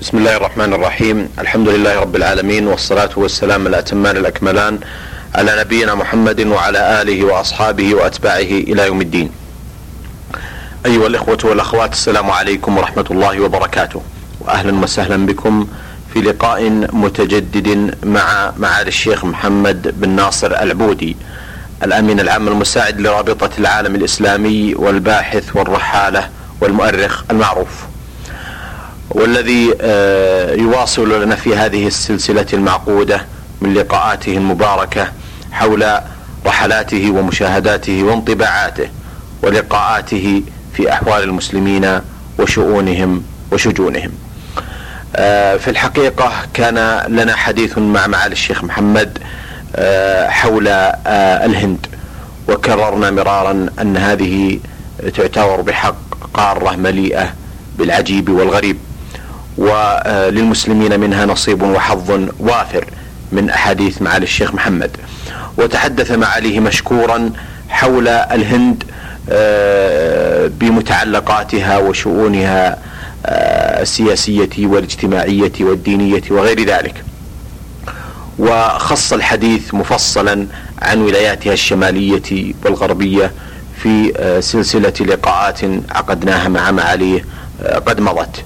[0.00, 1.28] بسم الله الرحمن الرحيم.
[1.38, 4.78] الحمد لله رب العالمين والصلاة والسلام الأتمان الأكملان
[5.34, 9.30] على نبينا محمد وعلى آله وأصحابه وأتباعه إلى يوم الدين.
[10.86, 14.02] أيها الإخوة والأخوات السلام عليكم ورحمة الله وبركاته.
[14.40, 15.66] وأهلا وسهلا بكم
[16.12, 21.16] في لقاء متجدد مع معالي الشيخ محمد بن ناصر العبودي
[21.82, 26.28] الأمين العام المساعد لرابطة العالم الإسلامي والباحث والرحالة
[26.60, 27.89] والمؤرخ المعروف.
[29.10, 33.26] والذي آه، يواصل لنا في هذه السلسلة المعقودة
[33.60, 35.08] من لقاءاته المباركة
[35.52, 36.00] حول
[36.46, 38.88] رحلاته ومشاهداته وانطباعاته
[39.42, 40.42] ولقاءاته
[40.74, 42.00] في أحوال المسلمين
[42.38, 44.10] وشؤونهم وشجونهم.
[45.16, 49.18] آه، في الحقيقة كان لنا حديث مع معالي الشيخ محمد
[49.76, 50.68] آه، حول
[51.46, 51.86] الهند
[52.48, 54.60] وكررنا مرارا أن هذه
[55.14, 55.96] تعتبر بحق
[56.34, 57.34] قارة مليئة
[57.78, 58.78] بالعجيب والغريب.
[59.58, 62.84] وللمسلمين منها نصيب وحظ وافر
[63.32, 64.90] من أحاديث معالي الشيخ محمد.
[65.58, 67.30] وتحدث معاليه مشكورا
[67.68, 68.84] حول الهند
[69.30, 72.78] آه، بمتعلقاتها وشؤونها
[73.26, 77.04] آه، السياسية والاجتماعية والدينية وغير ذلك.
[78.38, 80.46] وخص الحديث مفصلا
[80.82, 83.32] عن ولاياتها الشمالية والغربية
[83.82, 87.24] في آه، سلسلة لقاءات عقدناها مع معاليه
[87.86, 88.44] قد مضت.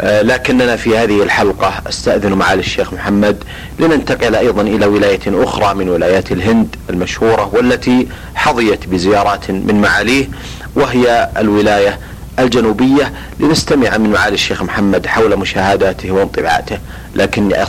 [0.00, 3.44] لكننا في هذه الحلقة أستأذن معالي الشيخ محمد
[3.78, 10.28] لننتقل أيضا إلى ولاية أخرى من ولايات الهند المشهورة والتي حظيت بزيارات من معاليه
[10.74, 11.98] وهي الولاية
[12.38, 16.78] الجنوبية لنستمع من معالي الشيخ محمد حول مشاهداته وانطباعاته.
[17.14, 17.62] لكني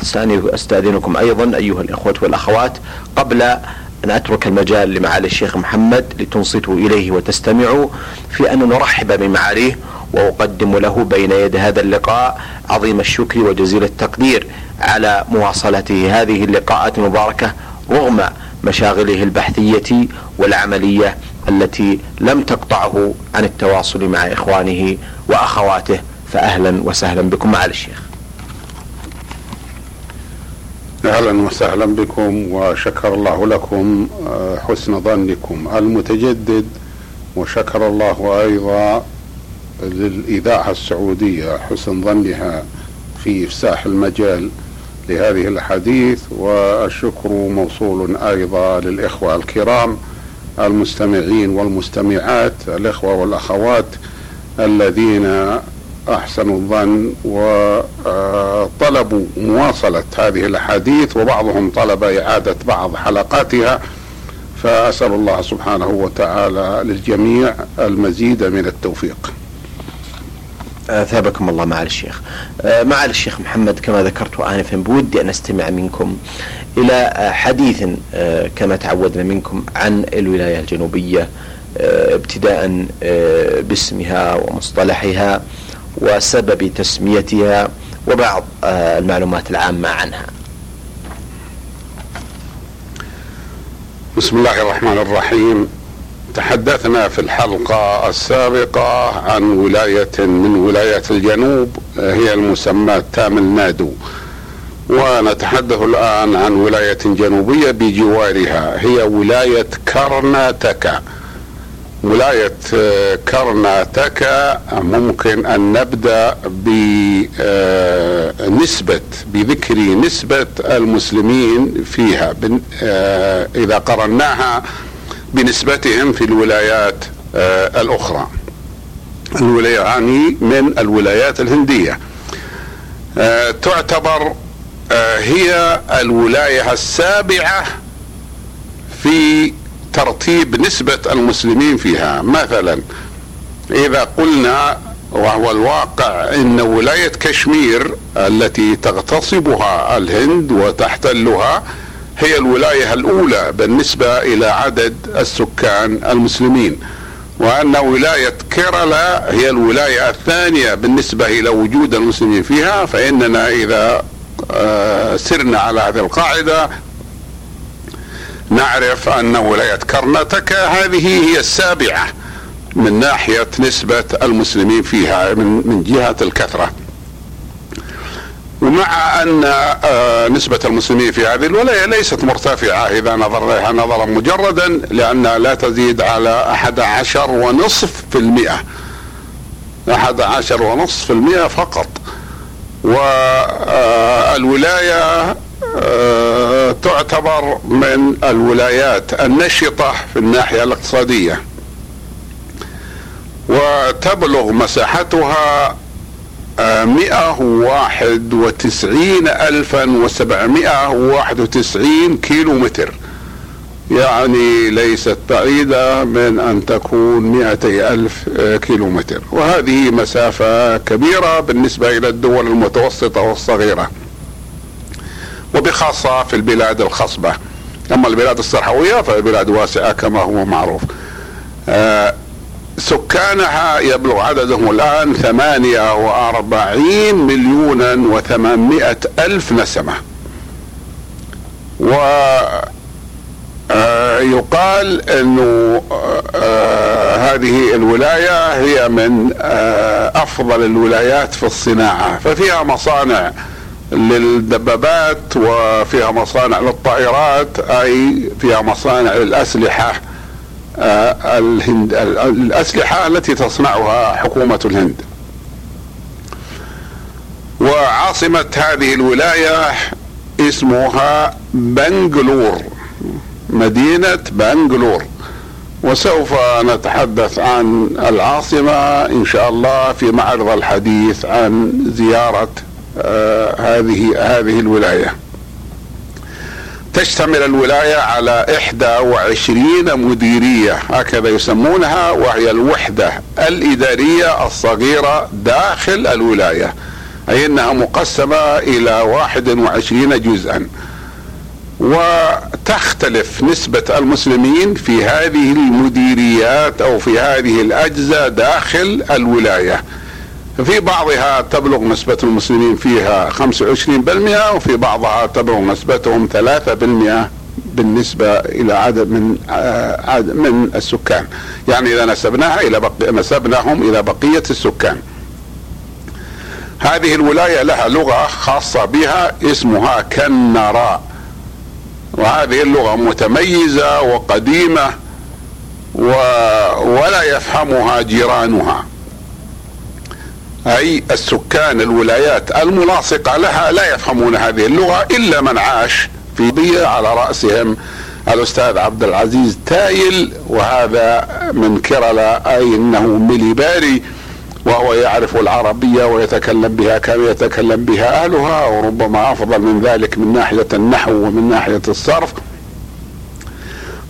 [0.54, 2.78] أستأذنكم أيضا أيها الإخوة والأخوات
[3.16, 7.88] قبل أن أترك المجال لمعالي الشيخ محمد لتنصتوا إليه وتستمعوا
[8.32, 9.78] في أن نرحب بمعاليه
[10.14, 14.48] وأقدم له بين يدي هذا اللقاء عظيم الشكر وجزيل التقدير
[14.80, 17.54] على مواصلته هذه اللقاءات المباركة
[17.92, 18.22] رغم
[18.64, 20.08] مشاغله البحثية
[20.38, 21.18] والعملية
[21.50, 26.00] التي لم تقطعه عن التواصل مع إخوانه وأخواته
[26.34, 28.02] فاهلا وسهلا بكم مع الشيخ.
[31.06, 36.66] أهلا وسهلا بكم وشكر الله لكم آه، حسن ظنكم المتجدد
[37.36, 39.06] وشكر الله أيضا
[39.82, 42.64] للإذاعة السعودية حسن ظنها
[43.24, 44.50] في إفساح المجال
[45.10, 49.98] لهذه الحديث والشكر موصول أيضا للإخوة الكرام
[50.60, 53.86] المستمعين والمستمعات الإخوة والأخوات
[54.60, 55.58] الذين
[56.10, 57.14] أحسنوا الظن
[58.06, 63.82] وطلبوا مواصلة هذه الأحاديث وبعضهم طلب إعادة بعض حلقاتها.
[64.64, 69.34] فأسأل الله سبحانه وتعالى للجميع المزيد من التوفيق.
[71.02, 72.22] اثابكم الله معالي الشيخ.
[72.62, 76.18] آه، معالي الشيخ محمد كما ذكرت انفا بودي أن أستمع منكم
[76.78, 77.84] إلى آه، حديث
[78.14, 81.30] آه، كما تعودنا منكم عن الولاية الجنوبية
[81.80, 82.86] ابتداء
[83.62, 85.42] باسمها ومصطلحها
[85.98, 87.70] وسبب تسميتها
[88.08, 90.26] وبعض المعلومات العامة عنها.
[94.18, 95.68] بسم الله الرحمن الرحيم
[96.36, 103.92] تحدثنا في الحلقة السابقة عن ولاية من ولايات الجنوب هي المسماة تامل نادو
[104.90, 111.02] ونتحدث الآن عن ولاية جنوبية بجوارها هي ولاية كرناتكا
[112.04, 112.54] ولاية
[113.32, 116.36] كرناتكا ممكن أن نبدأ
[118.50, 119.02] بنسبة
[119.34, 122.34] بذكر نسبة المسلمين فيها
[122.84, 124.64] آه، إذا قرناها
[125.34, 127.06] بنسبتهم في الولايات
[127.36, 128.28] آه الأخرى.
[129.36, 130.00] الولاية
[130.42, 132.00] من الولايات الهندية.
[133.18, 134.34] آه تعتبر
[134.92, 137.64] آه هي الولاية السابعة
[139.04, 139.54] في
[139.94, 142.22] ترتيب نسبة المسلمين فيها.
[142.22, 142.82] مثلا
[143.72, 144.78] إذا قلنا
[145.12, 151.64] وهو الواقع إن ولاية كشمير التي تغتصبها الهند وتحتلها
[152.18, 156.80] هي الولاية الأولى بالنسبة إلى عدد السكان المسلمين
[157.40, 164.04] وأن ولاية كيرلا هي الولاية الثانية بالنسبة إلى وجود المسلمين فيها فإننا إذا
[164.52, 166.70] آه، سرنا على هذه القاعدة
[168.50, 172.08] نعرف أن ولاية كرناتكا هذه هي السابعة
[172.76, 176.72] من ناحية نسبة المسلمين فيها من جهة الكثرة.
[178.64, 179.44] ومع أن
[179.84, 186.02] آه، نسبة المسلمين في هذه الولاية ليست مرتفعة إذا نظرنا نظرا مجردا لأنها لا تزيد
[186.02, 188.64] على أحد عشر ونصف في المئة.
[189.92, 191.88] أحد عشر ونصف في المئة فقط.
[194.44, 195.36] والولاية
[195.78, 201.42] آه، تعتبر من الولايات النشطة في الناحية الاقتصادية.
[203.50, 205.76] وتبلغ مساحتها
[206.86, 212.94] مئة واحد وتسعين ألفا وسبعمائة وواحد وتسعين كيلو متر
[213.92, 218.30] يعني ليست بعيدة من أن تكون مئتي ألف
[218.62, 223.92] كيلو متر وهذه مسافة كبيرة بالنسبة إلى الدول المتوسطة والصغيرة.
[225.56, 227.34] وبخاصة في البلاد الخصبة.
[227.92, 230.82] أما البلاد الصحراوية فالبلاد واسعة كما هو معروف.
[231.70, 232.16] آه،
[232.78, 239.94] سكانها يبلغ عددهم الآن ثمانية وأربعين مليونا وثمانمائة ألف نسمة.
[241.80, 241.94] و
[243.72, 245.82] آه، يقال إنه
[246.36, 249.34] آه، هذه الولاية هي من
[250.16, 253.32] أفضل الولايات في الصناعة ففيها مصانع
[253.92, 259.90] للدبابات وفيها مصانع للطائرات أي فيها مصانع للأسلحة.
[259.90, 260.13] آه،
[260.78, 264.96] الهند الأسلحة التي تصنعها حكومة الهند.
[267.62, 269.72] وعاصمة هذه الولاية
[270.40, 272.62] اسمها بنغلور
[273.50, 275.04] مدينة بنغلور.
[275.84, 276.34] وسوف
[276.66, 282.50] نتحدث عن العاصمة إن شاء الله في معرض الحديث عن زيارة
[282.98, 285.23] آه، هذه هذه الولاية.
[286.94, 288.46] تشتمل الولاية على
[289.00, 296.74] 21 مديرية هكذا يسمونها وهي الوحدة الإدارية الصغيرة داخل الولاية
[297.30, 300.68] أي أنها مقسمة إلى 21 جزءا.
[301.80, 309.84] وتختلف نسبة المسلمين في هذه المديريات أو في هذه الأجزاء داخل الولاية.
[310.58, 317.30] في بعضها تبلغ نسبة المسلمين فيها 25% وفي بعضها تبلغ نسبتهم 3%
[317.66, 321.28] بالنسبة إلى عدد من آه، عدد من السكان.
[321.68, 324.98] يعني إذا نسبناها إلى بقي نسبناهم إلى بقية السكان.
[326.80, 331.02] هذه الولاية لها لغة خاصة بها اسمها كنراء
[332.14, 334.94] وهذه اللغة متميزة وقديمة
[335.96, 336.06] و...
[336.82, 338.86] ولا يفهمها جيرانها.
[340.68, 347.14] أي السكان الولايات الملاصقة لها لا يفهمون هذه اللغة إلا من عاش في بيئة على
[347.14, 347.78] رأسهم
[348.28, 354.04] الأستاذ عبد العزيز تايل وهذا من كرلا أي إنه مليباري
[354.66, 360.68] وهو يعرف العربية ويتكلم بها كما يتكلم بها أهلها وربما أفضل من ذلك من ناحية
[360.74, 362.34] النحو ومن ناحية الصرف.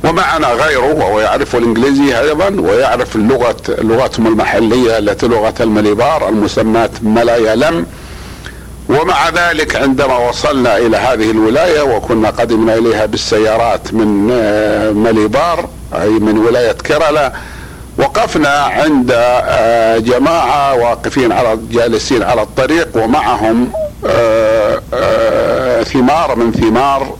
[0.04, 7.86] ومعنا غيره وهو يعرف الإنجليزي أيضا ويعرف اللغة لغتهم المحلية التي لغة المليبار المسماة ملايالم
[8.90, 15.70] ومع ذلك عندما وصلنا إلى هذه الولاية وكنا قدمنا إليها بالسيارات من آه، مليبار
[16.02, 17.34] أي من ولاية كيرالا
[17.98, 23.72] وقفنا عند آه، جماعة واقفين على جالسين على الطريق ومعهم
[24.06, 27.16] آه، ثمار من ثمار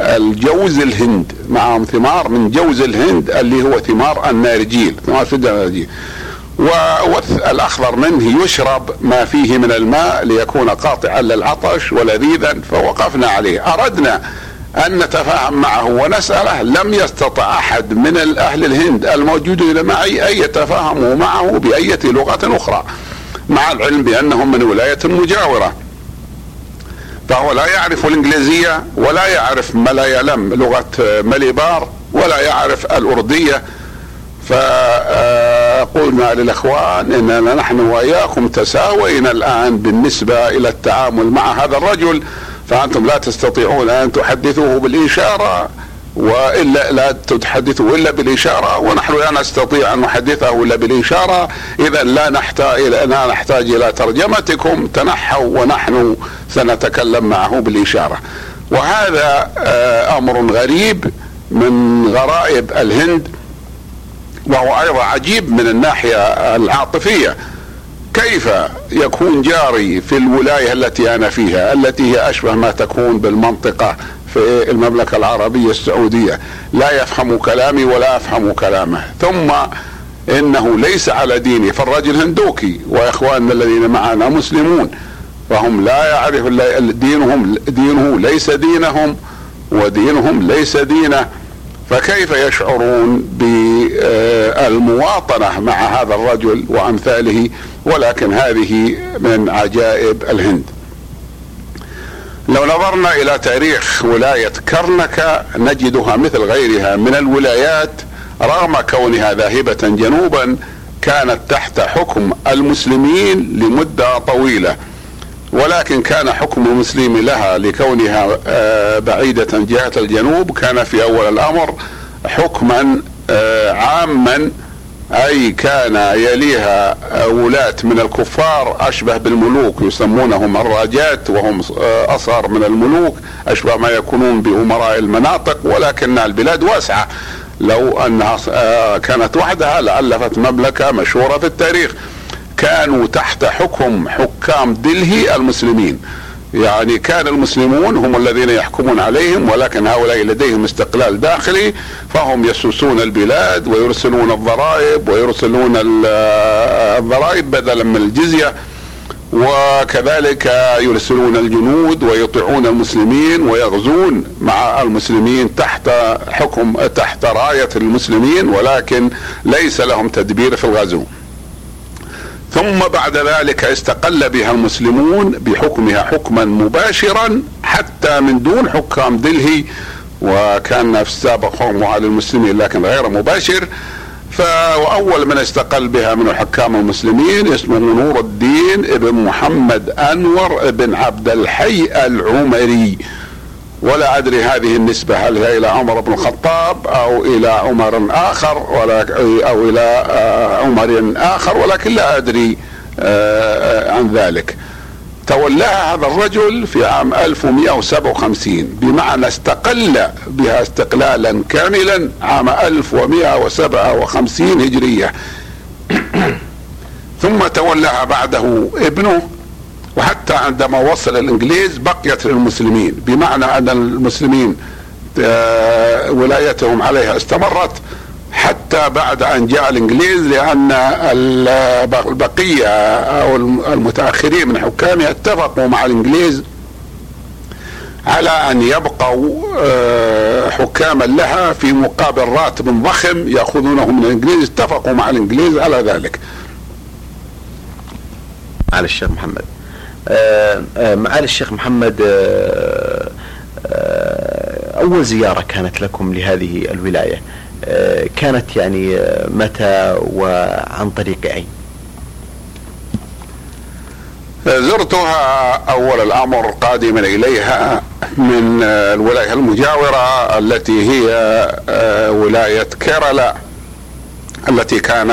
[0.00, 5.88] الجوز الهند معهم ثمار من جوز الهند اللي هو ثمار النارجيل ثمار شجر النارجيل.
[6.58, 13.74] والاخضر منه يشرب ما فيه من الماء ليكون قاطعا للعطش ولذيذا فوقفنا عليه.
[13.74, 14.22] أردنا
[14.86, 21.58] أن نتفاهم معه ونسأله لم يستطع أحد من أهل الهند الموجودين معي أن يتفاهموا معه
[21.58, 22.84] بأية لغة أخرى
[23.48, 25.72] مع العلم بأنهم من ولاية مجاورة.
[27.28, 33.62] فهو لا يعرف الإنجليزية ولا يعرف ملايلم لغة مليبار ولا يعرف الأردية.
[34.48, 42.22] فقلنا للإخوان إننا نحن وإياكم تساوينا الآن بالنسبة إلى التعامل مع هذا الرجل.
[42.68, 45.68] فأنتم لا تستطيعون أن تحدثوه بالإشارة.
[46.16, 51.48] وإلا لا تتحدثوا إلا بالإشارة ونحن لا نستطيع أن نحدثه إلا بالإشارة.
[51.80, 56.16] إذا لا نحتاج لا نحتاج إلى ترجمتكم تنحوا ونحن
[56.50, 58.18] سنتكلم معه بالإشارة.
[58.70, 61.10] وهذا آه، أمر غريب
[61.50, 63.28] من غرائب الهند
[64.46, 66.16] وهو أيضا عجيب من الناحية
[66.56, 67.36] العاطفية.
[68.14, 68.48] كيف
[68.90, 73.96] يكون جاري في الولاية التي أنا فيها التي هي أشبه ما تكون بالمنطقة
[74.34, 76.40] في المملكة العربية السعودية.
[76.72, 79.04] لا يفهم كلامي ولا أفهم كلامه.
[79.20, 79.50] ثم
[80.38, 82.80] إنه ليس على ديني فالرجل هندوكي.
[82.88, 84.90] وإخواننا الذين معنا مسلمون.
[85.50, 86.46] فهم لا يعرف
[86.80, 89.16] دينهم دينه ليس دينهم
[89.72, 91.28] ودينهم ليس دينه.
[91.90, 93.22] فكيف يشعرون
[94.58, 97.50] بالمواطنة مع هذا الرجل وأمثاله؟
[97.84, 100.64] ولكن هذه من عجائب الهند.
[102.48, 107.90] لو نظرنا إلى تاريخ ولاية كرنكه نجدها مثل غيرها من الولايات
[108.42, 110.56] رغم كونها ذاهبة جنوبا
[111.02, 114.76] كانت تحت حكم المسلمين لمدة طويلة.
[115.52, 121.74] ولكن كان حكم المسلم لها لكونها آه، بعيدة جهة الجنوب كان في أول الأمر
[122.26, 124.50] حكما آه، عاما
[125.12, 133.18] أي كان يليها ولاة من الكفار أشبه بالملوك يسمونهم الراجات وهم آه، أصغر من الملوك
[133.48, 137.08] أشبه ما يكونون بأمراء المناطق ولكن البلاد واسعة.
[137.60, 138.36] لو أنها
[138.98, 141.94] كانت وحدها لألفت مملكة مشهورة في التاريخ.
[142.56, 146.00] كانوا تحت حكم حكام دلهي المسلمين.
[146.54, 151.74] يعني كان المسلمون هم الذين يحكمون عليهم ولكن هؤلاء لديهم استقلال داخلي
[152.14, 158.54] فهم يسوسون البلاد ويرسلون الضرائب ويرسلون الضرائب بدلا من الجزية
[159.32, 165.90] وكذلك يرسلون الجنود ويطيعون المسلمين ويغزون مع المسلمين تحت
[166.30, 169.10] حكم تحت راية المسلمين ولكن
[169.44, 171.04] ليس لهم تدبير في الغزو.
[172.54, 179.64] ثم بعد ذلك استقل بها المسلمون بحكمها حكما مباشرا حتى من دون حكام دلهي
[180.22, 183.68] وكان في السابق حكمه على المسلمين لكن غير مباشر.
[184.30, 191.28] فأول من استقل بها من الحكام المسلمين اسمه نور الدين ابن محمد أنور بن عبد
[191.28, 192.98] الحي العمري.
[193.82, 199.00] ولا أدري هذه النسبة هل هي إلى عمر بن الخطاب أو إلى عمر آخر ولا
[199.48, 202.58] أو إلى آه، عمر آخر ولكن لا أدري
[203.00, 204.56] آه، عن ذلك.
[205.26, 215.12] تولاها هذا الرجل في عام 1157 بمعنى استقل بها استقلالا كاملا عام 1157 هجرية.
[217.22, 219.22] ثم تولاها بعده ابنه
[219.96, 224.56] وحتى عندما وصل الإنجليز بقيت للمسلمين بمعنى أن المسلمين
[225.20, 227.70] آه، ولايتهم عليها استمرت
[228.32, 230.72] حتى بعد أن جاء الإنجليز لأن
[232.06, 232.66] البقية
[232.98, 233.36] أو
[233.72, 236.42] المتأخرين من حكامها اتفقوا مع الإنجليز
[238.06, 245.10] على أن يبقوا آه، حكاما لها في مقابل راتب ضخم يأخذونه من الإنجليز اتفقوا مع
[245.10, 246.20] الإنجليز على ذلك.
[248.72, 249.44] على الشيخ محمد.
[250.08, 253.10] آه، آه، معالي الشيخ محمد آه،
[254.80, 257.22] أول زيارة كانت لكم لهذه الولاية
[258.16, 261.46] كانت يعني متى وعن طريق أين؟
[264.46, 267.82] زرتها أول الأمر قادما إليها
[268.16, 271.06] من الولاية المجاورة التي هي
[272.10, 273.34] ولاية كيرلا
[274.48, 275.10] التي كان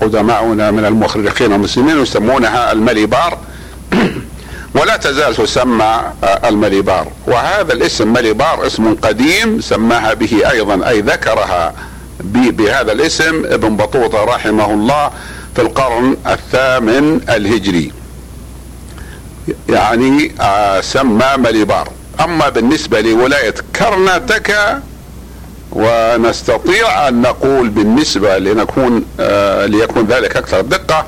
[0.00, 3.38] قدماؤنا من المخرجين المسلمين يسمونها المليبار
[4.76, 7.08] ولا تزال تسمى آه، المليبار.
[7.26, 11.74] وهذا الاسم مليبار اسم قديم سماها به أيضا أي ذكرها
[12.20, 15.10] بهذا الاسم ابن بطوطة رحمه الله
[15.56, 17.92] في القرن الثامن الهجري.
[19.68, 21.88] يعني آه، سمى مليبار.
[22.20, 24.82] أما بالنسبة لولاية كرناتكا
[25.72, 31.06] ونستطيع أن نقول بالنسبة لنكون آه، ليكون ذلك أكثر دقة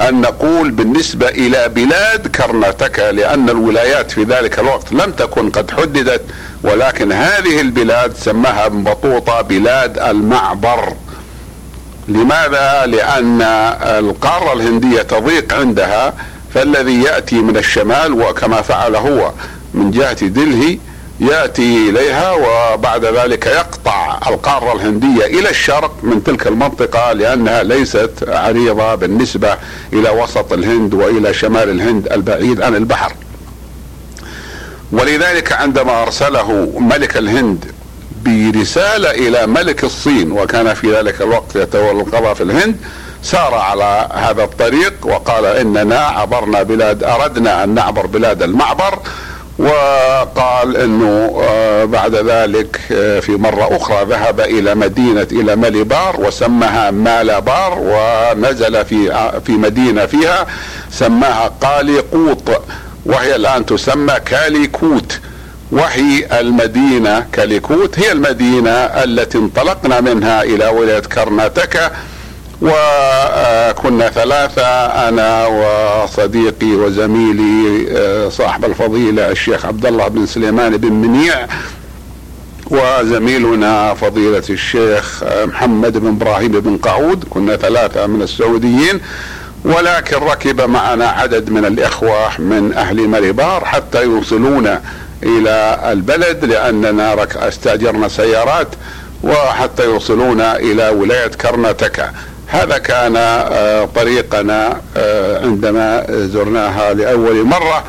[0.00, 6.22] أن نقول بالنسبة إلى بلاد كرناتكا لأن الولايات في ذلك الوقت لم تكن قد حددت
[6.62, 10.92] ولكن هذه البلاد سماها ابن بطوطة بلاد المعبر
[12.08, 13.42] لماذا؟ لأن
[13.82, 16.14] القارة الهندية تضيق عندها
[16.54, 19.32] فالذي يأتي من الشمال وكما فعل هو
[19.74, 20.78] من جهة دلهي
[21.20, 28.94] يأتي إليها وبعد ذلك يقطع القارة الهندية إلى الشرق من تلك المنطقة لأنها ليست عريضة
[28.94, 29.56] بالنسبة
[29.92, 33.12] إلى وسط الهند وإلى شمال الهند البعيد عن البحر.
[34.92, 37.64] ولذلك عندما أرسله ملك الهند
[38.24, 42.76] برسالة إلى ملك الصين وكان في ذلك الوقت يتولى القضاء في الهند
[43.22, 48.98] سار على هذا الطريق وقال إننا عبرنا بلاد أردنا أن نعبر بلاد المعبر
[49.58, 56.90] وقال إنه آه، بعد ذلك آه، في مرة أخرى ذهب إلى مدينة إلى ماليبار وسماها
[56.90, 60.46] مالابار ونزل في آه، في مدينة فيها
[60.90, 62.42] سماها قاليقوط
[63.06, 65.18] وهي الآن تسمى كاليكوت.
[65.72, 71.90] وهي المدينة كاليكوت هي المدينة التي انطلقنا منها إلى ولاية كرناتكا.
[72.62, 74.66] وكنا ثلاثة
[75.08, 81.46] أنا وصديقي وزميلي آه، صاحب الفضيلة الشيخ عبد الله بن سليمان بن منيع
[82.70, 89.00] وزميلنا فضيلة الشيخ محمد بن إبراهيم بن قعود كنا ثلاثة من السعوديين
[89.64, 94.82] ولكن ركب معنا عدد من الإخوة من أهل مريبار حتى يوصلونا
[95.22, 98.68] إلى البلد لأننا استأجرنا سيارات
[99.22, 102.12] وحتى يوصلونا إلى ولاية كرناتكا
[102.54, 107.84] هذا كان آه، طريقنا آه، عندما زرناها لأول مرة.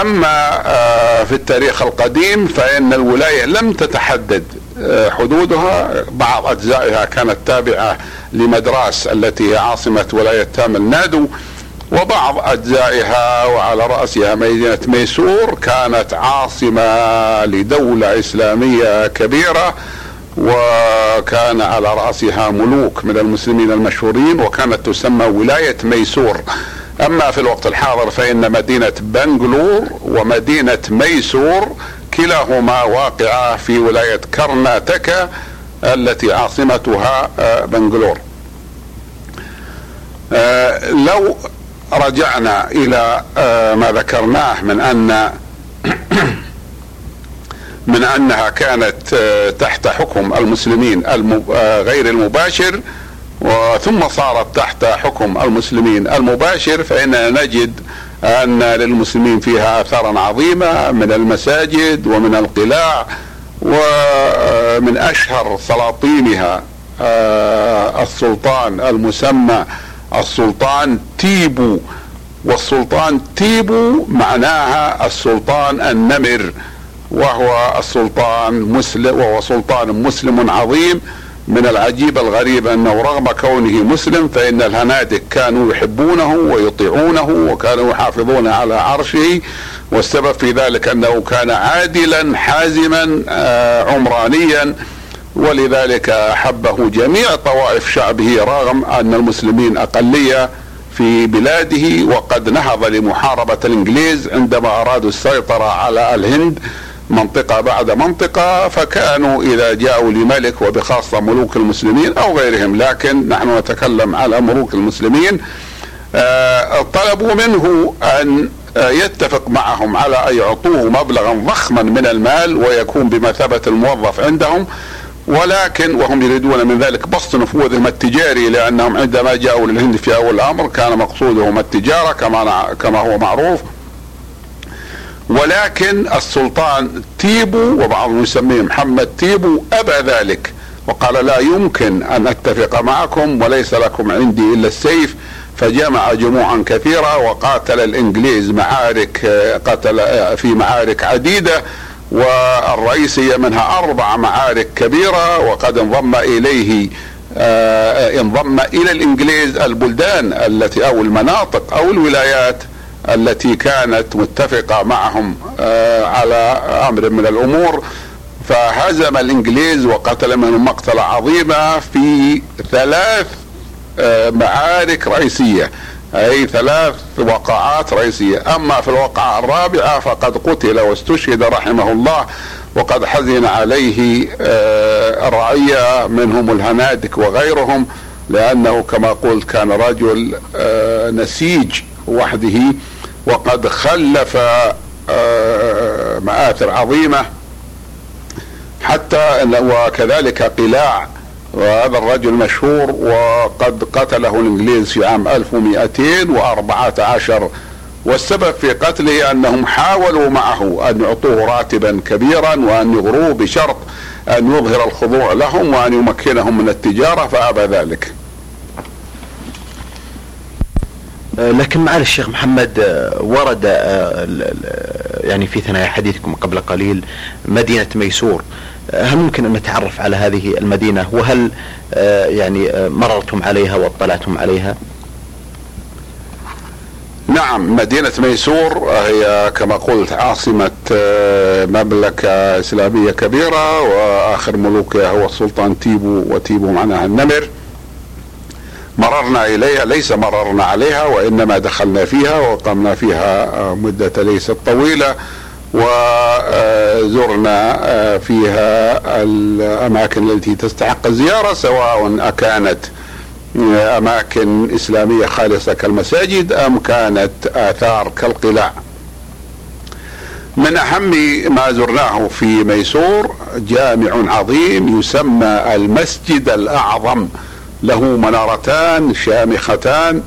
[0.00, 4.44] اما آه، في التاريخ القديم فإن الولاية لم تتحدد
[5.10, 6.04] حدودها.
[6.10, 7.98] بعض أجزائها كانت تابعة
[8.32, 11.26] لمدراس التي هي عاصمة ولاية تامل نادو.
[11.92, 19.74] وبعض أجزائها وعلى رأسها مدينة ميسور كانت عاصمة لدولة إسلامية كبيرة.
[20.36, 26.40] وكان على رأسها ملوك من المسلمين المشهورين وكانت تسمى ولاية ميسور.
[27.06, 31.76] أما في الوقت الحاضر فإن مدينة بنغلور ومدينة ميسور
[32.14, 35.30] كلاهما واقعة في ولاية كرناتكا
[35.84, 38.18] التي عاصمتها آه، بنغلور.
[40.32, 41.36] آه، لو
[41.92, 45.30] رجعنا إلى آه، ما ذكرناه من أن
[47.86, 49.14] من أنها كانت
[49.58, 51.02] تحت حكم المسلمين
[51.82, 52.80] غير المباشر
[53.40, 57.80] وثم صارت تحت حكم المسلمين المباشر فإننا نجد
[58.24, 63.06] أن للمسلمين فيها آثارا عظيمة من المساجد ومن القلاع
[63.62, 66.62] ومن أشهر سلاطينها
[67.00, 69.64] آه، السلطان المسمى
[70.14, 71.78] السلطان تيبو
[72.44, 76.52] والسلطان تيبو معناها السلطان النمر.
[77.12, 81.00] وهو السلطان مسلم وهو سلطان مسلم عظيم.
[81.48, 88.74] من العجيب الغريب أنه رغم كونه مسلم فإن الهنادك كانوا يحبونه ويطيعونه وكانوا يحافظون على
[88.74, 89.40] عرشه.
[89.92, 94.74] والسبب في ذلك أنه كان عادلا حازما آه، عمرانيا.
[95.36, 100.50] ولذلك أحبه جميع طوائف شعبه رغم أن المسلمين أقلية
[100.96, 102.14] في بلاده.
[102.14, 106.58] وقد نهض لمحاربة الإنجليز عندما أرادوا السيطرة على الهند.
[107.10, 114.16] منطقة بعد منطقة فكانوا إذا جاءوا لملك وبخاصة ملوك المسلمين أو غيرهم لكن نحن نتكلم
[114.16, 115.40] على ملوك المسلمين
[116.14, 123.08] آه، طلبوا منه أن آه، يتفق معهم على أن يعطوه مبلغا ضخما من المال ويكون
[123.08, 124.66] بمثابة الموظف عندهم
[125.26, 130.66] ولكن وهم يريدون من ذلك بسط نفوذهم التجاري لأنهم عندما جاءوا للهند في أول الأمر
[130.66, 133.60] كان مقصودهم التجارة كما كما هو معروف
[135.28, 140.52] ولكن السلطان تيبو وبعضهم يسميه محمد تيبو أبى ذلك
[140.86, 145.16] وقال لا يمكن أن أتفق معكم وليس لكم عندي إلا السيف.
[145.56, 149.26] فجمع جموعا كثيرة وقاتل الإنجليز معارك
[149.66, 150.00] قتل
[150.36, 151.62] في معارك عديدة
[152.12, 156.88] والرئيسيه منها أربع معارك كبيرة وقد انضم إليه
[157.36, 162.62] آه، انضم إلى الإنجليز البلدان التي أو المناطق أو الولايات.
[163.08, 166.34] التي كانت متفقة معهم آه، على
[166.88, 167.84] أمر من الأمور
[168.48, 173.26] فهزم الإنجليز وقتل منهم مقتلة عظيمة في ثلاث
[173.98, 175.70] آه، معارك رئيسية
[176.14, 178.56] أي ثلاث وقعات رئيسية.
[178.56, 182.26] أما في الوقعة الرابعة فقد قتل واستشهد رحمه الله
[182.74, 187.86] وقد حزن عليه آه، الرعية منهم الهنادك وغيرهم
[188.30, 190.34] لأنه كما قلت كان رجل
[191.22, 192.74] نسيج وحده.
[193.26, 194.36] وقد خلف
[195.10, 197.24] آه، مآثر عظيمة
[198.82, 201.08] حتى وكذلك قلاع
[201.52, 207.50] وهذا الرجل مشهور وقد قتله الإنجليز في عام 1214
[208.04, 213.76] والسبب في قتله أنهم حاولوا معه أن يعطوه راتبا كبيرا وأن يغروه بشرط
[214.28, 218.14] أن يظهر الخضوع لهم وأن يمكنهم من التجارة فأبى ذلك.
[218.78, 218.82] آه،
[221.38, 224.26] لكن معالي الشيخ محمد آه، ورد آه،
[225.20, 227.04] يعني في ثنايا حديثكم قبل قليل
[227.44, 228.42] مدينة ميسور.
[228.94, 231.50] هل ممكن أن نتعرف على هذه المدينة؟ وهل
[232.28, 234.76] يعني مررتم عليها واطلعتم عليها؟
[237.28, 240.70] نعم مدينة ميسور هي كما قلت عاصمة
[241.66, 242.28] مملكة
[242.60, 247.48] إسلامية كبيرة وآخر ملوكها هو السلطان تيبو وتيبو معناها النمر.
[248.98, 255.14] مررنا إليها ليس مررنا عليها وإنما دخلنا فيها وقمنا فيها مدة ليست طويلة
[255.74, 257.78] وزرنا
[258.18, 262.78] فيها الأماكن التي تستحق الزيارة سواء أكانت
[263.72, 268.72] أماكن إسلامية خالصة كالمساجد أم كانت آثار كالقلاع.
[270.56, 271.10] من أهم
[271.54, 277.28] ما زرناه في ميسور جامع عظيم يسمى المسجد الأعظم
[277.82, 280.22] له منارتان شامختان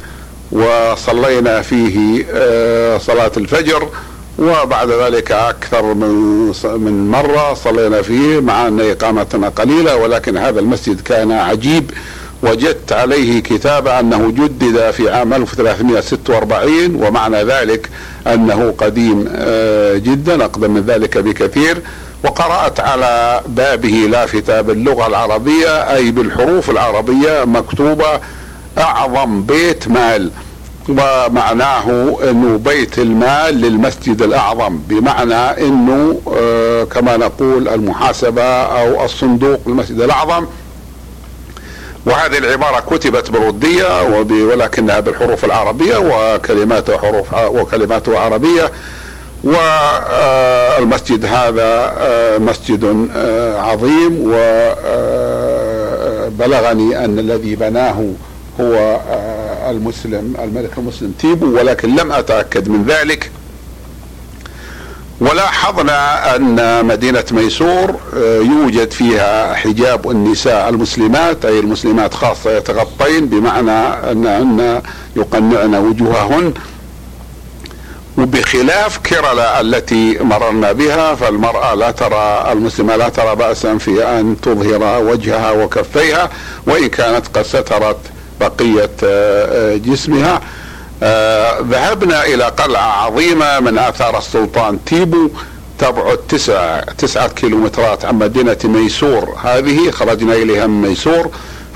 [0.52, 3.90] وصلينا فيه آه، صلاة الفجر
[4.40, 11.02] وبعد ذلك أكثر من من مرة صلينا فيه مع أن إقامتنا قليلة ولكن هذا المسجد
[11.02, 11.92] كان عجيب.
[12.44, 17.90] وجدت عليه كتابة أنه جدد في عام 1346 ومعنى ذلك
[18.28, 21.82] أنه قديم آه، جدا أقدم من ذلك بكثير.
[22.26, 28.20] وقرأت على بابه لافتة باللغة العربية أي بالحروف العربية مكتوبة
[28.78, 30.32] أعظم بيت مال
[30.90, 35.36] ومعناه إنه بيت المال للمسجد الأعظم بمعنى
[35.68, 40.46] إنه آه كما نقول المحاسبة أو الصندوق للمسجد الأعظم.
[42.06, 48.72] وهذه العبارة كتبت بردية ولكنها بالحروف العربية وكلماتها حروف وكلماتها عربية.
[49.46, 54.20] والمسجد هذا آه، مسجد آه، عظيم
[56.28, 58.06] وبلغني أن الذي بناه
[58.60, 63.32] هو آه، المسلم الملك المسلم تيبو ولكن لم أتأكد من ذلك.
[65.22, 73.72] ولاحظنا أن مدينة ميسور آه، يوجد فيها حجاب النساء المسلمات أي المسلمات خاصة يتغطين بمعنى
[74.12, 74.82] أن
[75.16, 76.54] يقنعن وجوههن.
[78.18, 85.04] وبخلاف كرلا التي مررنا بها فالمرأة لا ترى المسلمة لا ترى بأسا في أن تظهر
[85.04, 86.30] وجهها وكفيها
[86.68, 87.98] وإن كانت قد سترت
[88.40, 90.42] بقية آه، آه، جسمها.
[91.04, 95.30] آه ذهبنا إلى قلعة عظيمة من آثار السلطان تيبو
[95.80, 99.36] تبعد تسع تسعة كيلومترات عن مدينة ميسور.
[99.44, 101.30] هذه خرجنا إليها من ميسور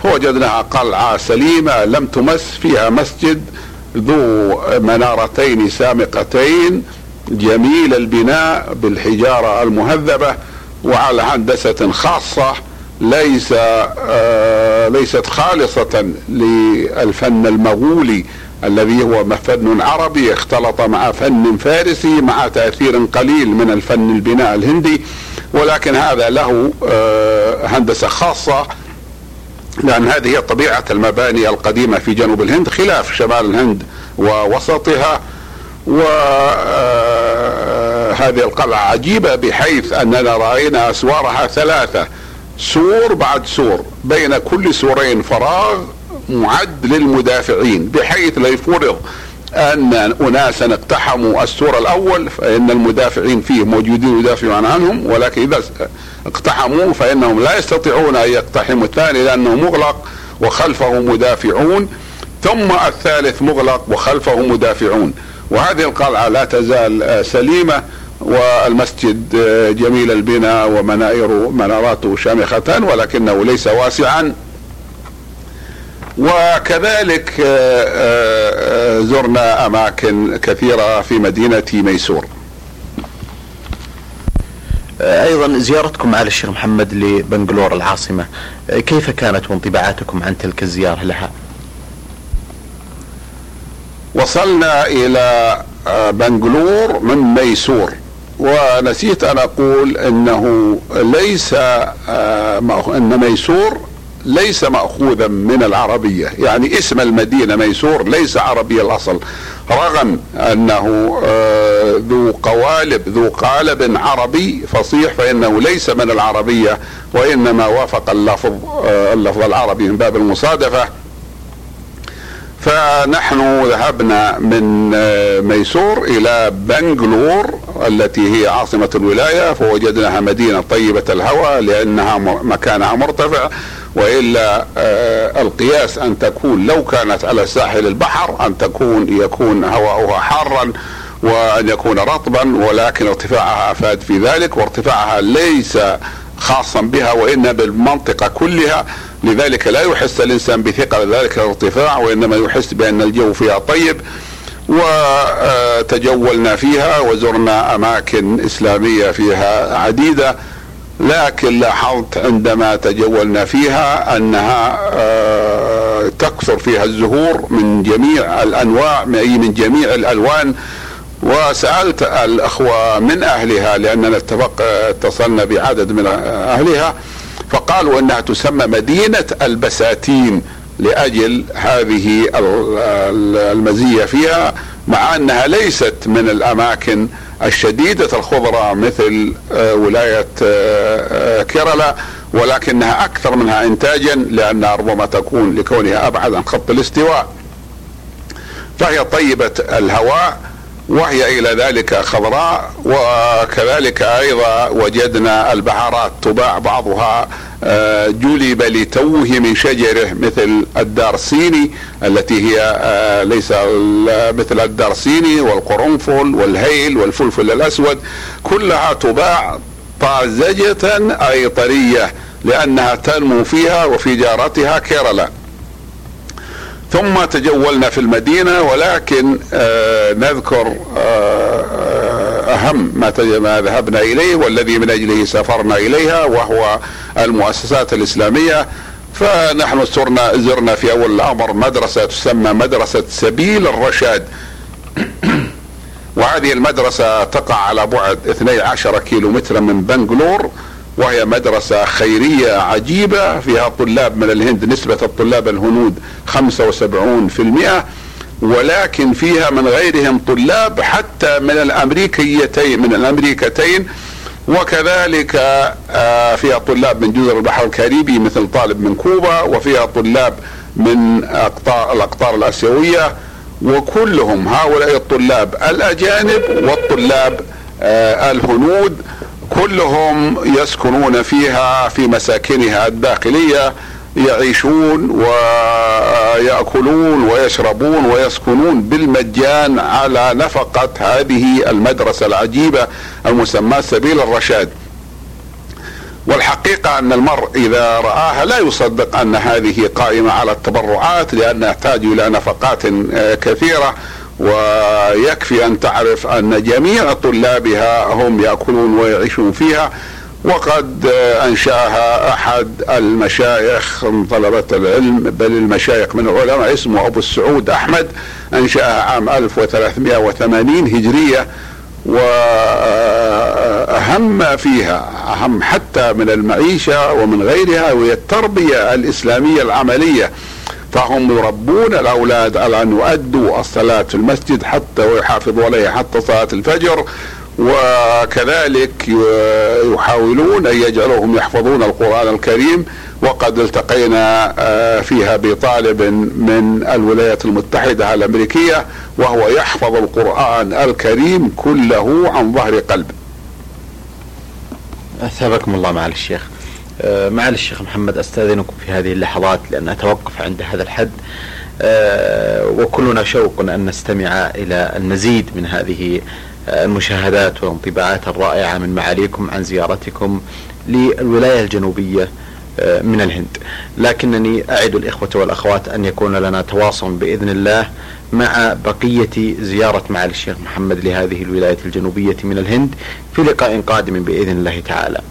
[0.04, 3.41] فوجدناها قلعة سليمة لم تمس فيها مسجد
[3.97, 6.84] ذو منارتين سامقتين
[7.32, 10.36] جميل البناء بالحجارة المهذبة
[10.84, 12.54] وعلى هندسة خاصة
[13.02, 18.25] ليس آه ليست خالصة للفن المغولي
[18.63, 25.02] الذي هو فن عربي اختلط مع فن فارسي مع تأثير قليل من الفن البناء الهندي
[25.54, 28.67] ولكن هذا له آه، هندسة خاصة
[29.83, 33.83] لأن هذه هي طبيعة المباني القديمة في جنوب الهند خلاف شمال الهند
[34.17, 35.21] ووسطها.
[35.87, 36.09] وهذه
[38.19, 42.07] آه، القلعة عجيبة بحيث أننا رأينا اسوارها ثلاثة.
[42.57, 45.77] سور بعد سور بين كل سورين فراغ
[46.29, 48.97] معد للمدافعين بحيث لو فرض
[49.55, 55.63] أن أناسا اقتحموا السور الأول فإن المدافعين فيه موجودين يدافعون عنهم ولكن إذا
[56.25, 58.85] اقتحموا فإنهم لا يستطيعون أن يقتحموا.
[58.85, 60.05] الثاني لأنه مغلق
[60.41, 61.89] وخلفه مدافعون
[62.43, 65.13] ثم الثالث مغلق وخلفه مدافعون.
[65.51, 67.83] وهذه القلعة لا تزال سليمة
[68.19, 69.35] والمسجد
[69.79, 74.33] جميل البناء ومنائر مناراته شامخة ولكنه ليس واسعا.
[76.19, 82.25] وكذلك آه، آه، زرنا أماكن كثيرة في مدينة ميسور.
[85.01, 88.25] آه، أيضا زيارتكم على الشيخ محمد لبنغلور العاصمة.
[88.69, 91.32] كيف كانت وانطباعاتكم عن تلك الزيارة لها؟
[94.15, 95.62] وصلنا إلى
[96.12, 97.93] بنغلور من ميسور.
[98.39, 101.53] ونسيت أن أقول إنه ليس
[102.97, 103.88] إن ميسور
[104.25, 106.27] ليس مأخوذا من العربية.
[106.39, 109.19] يعني اسم المدينة ميسور ليس عربي الأصل.
[109.71, 116.77] رغم أنه آه، ذو قوالب ذو قالب عربي فصيح فإنه ليس من العربية
[117.13, 118.53] وإنما وافق اللفظ
[118.86, 120.88] آه، اللفظ العربي من باب المصادفة.
[122.62, 131.60] فنحن ذهبنا من آه، ميسور إلى بنغلور التي هي عاصمة الولاية فوجدناها مدينة طيبة الهواء
[131.60, 133.49] لأنها مكانها مرتفع.
[133.95, 140.73] وإلا آه القياس أن تكون لو كانت على ساحل البحر أن تكون يكون هواؤها حارا
[141.23, 145.78] وأن يكون رطبا ولكن ارتفاعها أفاد في ذلك وارتفاعها ليس
[146.38, 148.86] خاصا بها وإنما بالمنطقة كلها.
[149.23, 154.02] لذلك لا يحس الإنسان بثقل ذلك الارتفاع وإنما يحس بأن الجو فيها طيب.
[154.69, 160.36] وتجولنا فيها وزرنا أماكن إسلامية فيها عديدة.
[160.99, 169.93] لكن لاحظت عندما تجولنا فيها أنها آه، تكثر فيها الزهور من جميع الأنواع من جميع
[169.93, 170.53] الألوان.
[171.23, 176.93] وسألت الأخوة من أهلها لأننا اتفق اتصلنا بعدد من أهلها
[177.49, 180.41] فقالوا إنها تسمى مدينة البساتين
[180.79, 182.25] لأجل هذه
[183.51, 184.53] المزية فيها
[184.88, 187.07] مع أنها ليست من الأماكن
[187.43, 191.95] الشديدة الخضرة مثل آه، ولاية آه، كيرلا
[192.34, 197.34] ولكنها أكثر منها انتاجا لأنها ربما تكون لكونها أبعد عن خط الاستواء.
[198.80, 200.39] فهي طيبة الهواء
[200.89, 207.28] وهي إلى ذلك خضراء وكذلك أيضا وجدنا البهارات تباع بعضها
[207.63, 211.71] آه، جلب لتوه من شجره مثل الدارسيني
[212.04, 213.52] التي هي آه، ليس
[214.39, 217.99] مثل الدارسيني والقرنفل والهيل والفلفل الأسود
[218.43, 219.60] كلها تباع
[220.02, 222.13] طازجة اي طرية
[222.45, 225.30] لأنها تنمو فيها وفي جارتها كيرلا.
[226.91, 234.89] ثم تجولنا في المدينة ولكن آه نذكر آه, آه، أهم ما, ذهبنا إليه والذي من
[234.89, 236.80] أجله سافرنا إليها وهو
[237.17, 238.67] المؤسسات الإسلامية.
[239.13, 244.28] فنحن زرنا زرنا في أول الأمر مدرسة تسمى مدرسة سبيل الرشاد.
[246.17, 250.52] وهذه المدرسة تقع على بعد 12 كيلو مترا من بنغلور.
[250.99, 256.38] وهي مدرسة خيرية عجيبة فيها طلاب من الهند نسبة الطلاب الهنود 75%
[258.41, 263.88] ولكن فيها من غيرهم طلاب حتى من الأمريكيتين من الأمريكتين
[264.47, 265.35] وكذلك
[265.91, 270.33] آه، فيها طلاب من جزر البحر الكاريبي مثل طالب من كوبا وفيها طلاب
[270.75, 273.15] من أقطار الأقطار الآسيوية
[273.62, 277.39] وكلهم هؤلاء الطلاب الأجانب والطلاب
[277.81, 279.01] آه، الهنود.
[279.62, 283.74] كلهم يسكنون فيها في مساكنها الداخلية
[284.17, 285.10] يعيشون
[286.39, 292.88] ويأكلون ويشربون ويسكنون بالمجان على نفقة هذه المدرسة العجيبة
[293.26, 294.69] المسماة سبيل الرشاد.
[296.28, 302.30] والحقيقة أن المرء إذا رآها لا يصدق أن هذه قائمة على التبرعات لأنها تحتاج إلى
[302.30, 302.82] نفقات
[303.41, 303.95] كثيرة.
[304.39, 309.91] ويكفي أن تعرف أن جميع طلابها هم يأكلون ويعيشون فيها
[310.43, 311.06] وقد
[311.45, 318.08] أنشأها أحد المشايخ من طلبة العلم بل المشايخ من العلماء اسمه أبو السعود أحمد
[318.54, 321.47] أنشأها عام 1380 هجرية
[322.99, 330.32] وأهم ما فيها أهم حتى من المعيشة ومن غيرها وهي التربية الإسلامية العملية.
[330.91, 337.06] فهم يربون الأولاد على أن يؤدوا الصلاة في المسجد حتى ويحافظوا عليها حتى صلاة الفجر
[337.60, 339.08] وكذلك
[339.93, 342.86] يحاولون أن يجعلوهم يحفظون القرآن الكريم
[343.21, 346.02] وقد التقينا آه، فيها بطالب
[346.38, 348.86] من الولايات المتحدة الأمريكية
[349.17, 353.12] وهو يحفظ القرآن الكريم كله عن ظهر قلب.
[355.21, 356.47] أثابكم الله معالي الشيخ.
[357.01, 361.12] آه، معالي الشيخ محمد أستاذنكم في هذه اللحظات لأن أتوقف عند هذا الحد.
[361.81, 366.21] آه، وكلنا شوق أن نستمع إلى المزيد من هذه
[366.69, 370.41] آه، المشاهدات والانطباعات الرائعة من معاليكم عن زيارتكم
[370.88, 372.29] للولاية الجنوبية
[373.03, 373.57] من الهند.
[373.97, 377.89] لكنني أعد الإخوة والأخوات أن يكون لنا تواصل بإذن الله
[378.33, 382.95] مع بقية زيارة معالي الشيخ محمد لهذه الولاية الجنوبية من الهند
[383.33, 385.21] في لقاء قادم بإذن الله تعالى.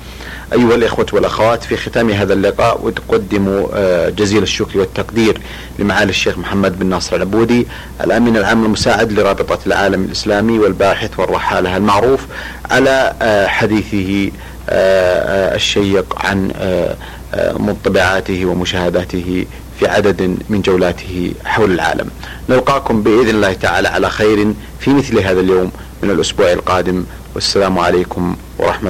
[0.52, 5.40] أيها الإخوة والأخوات في ختام هذا اللقاء أقدم آه، جزيل الشكر والتقدير
[5.78, 7.66] لمعالي الشيخ محمد بن ناصر العبودي
[8.04, 12.26] الأمين العام المساعد لرابطة العالم الإسلامي والباحث والرحالة المعروف
[12.70, 14.30] على آه، حديثه
[14.70, 16.52] آه، الشيق عن
[17.58, 19.46] مطبعاته ومشاهداته
[19.80, 22.10] في عدد من جولاته حول العالم.
[22.48, 25.70] نلقاكم بإذن الله تعالى على خير في مثل هذا اليوم
[26.02, 27.04] من الأسبوع القادم.
[27.34, 28.86] والسلام عليكم ورحمة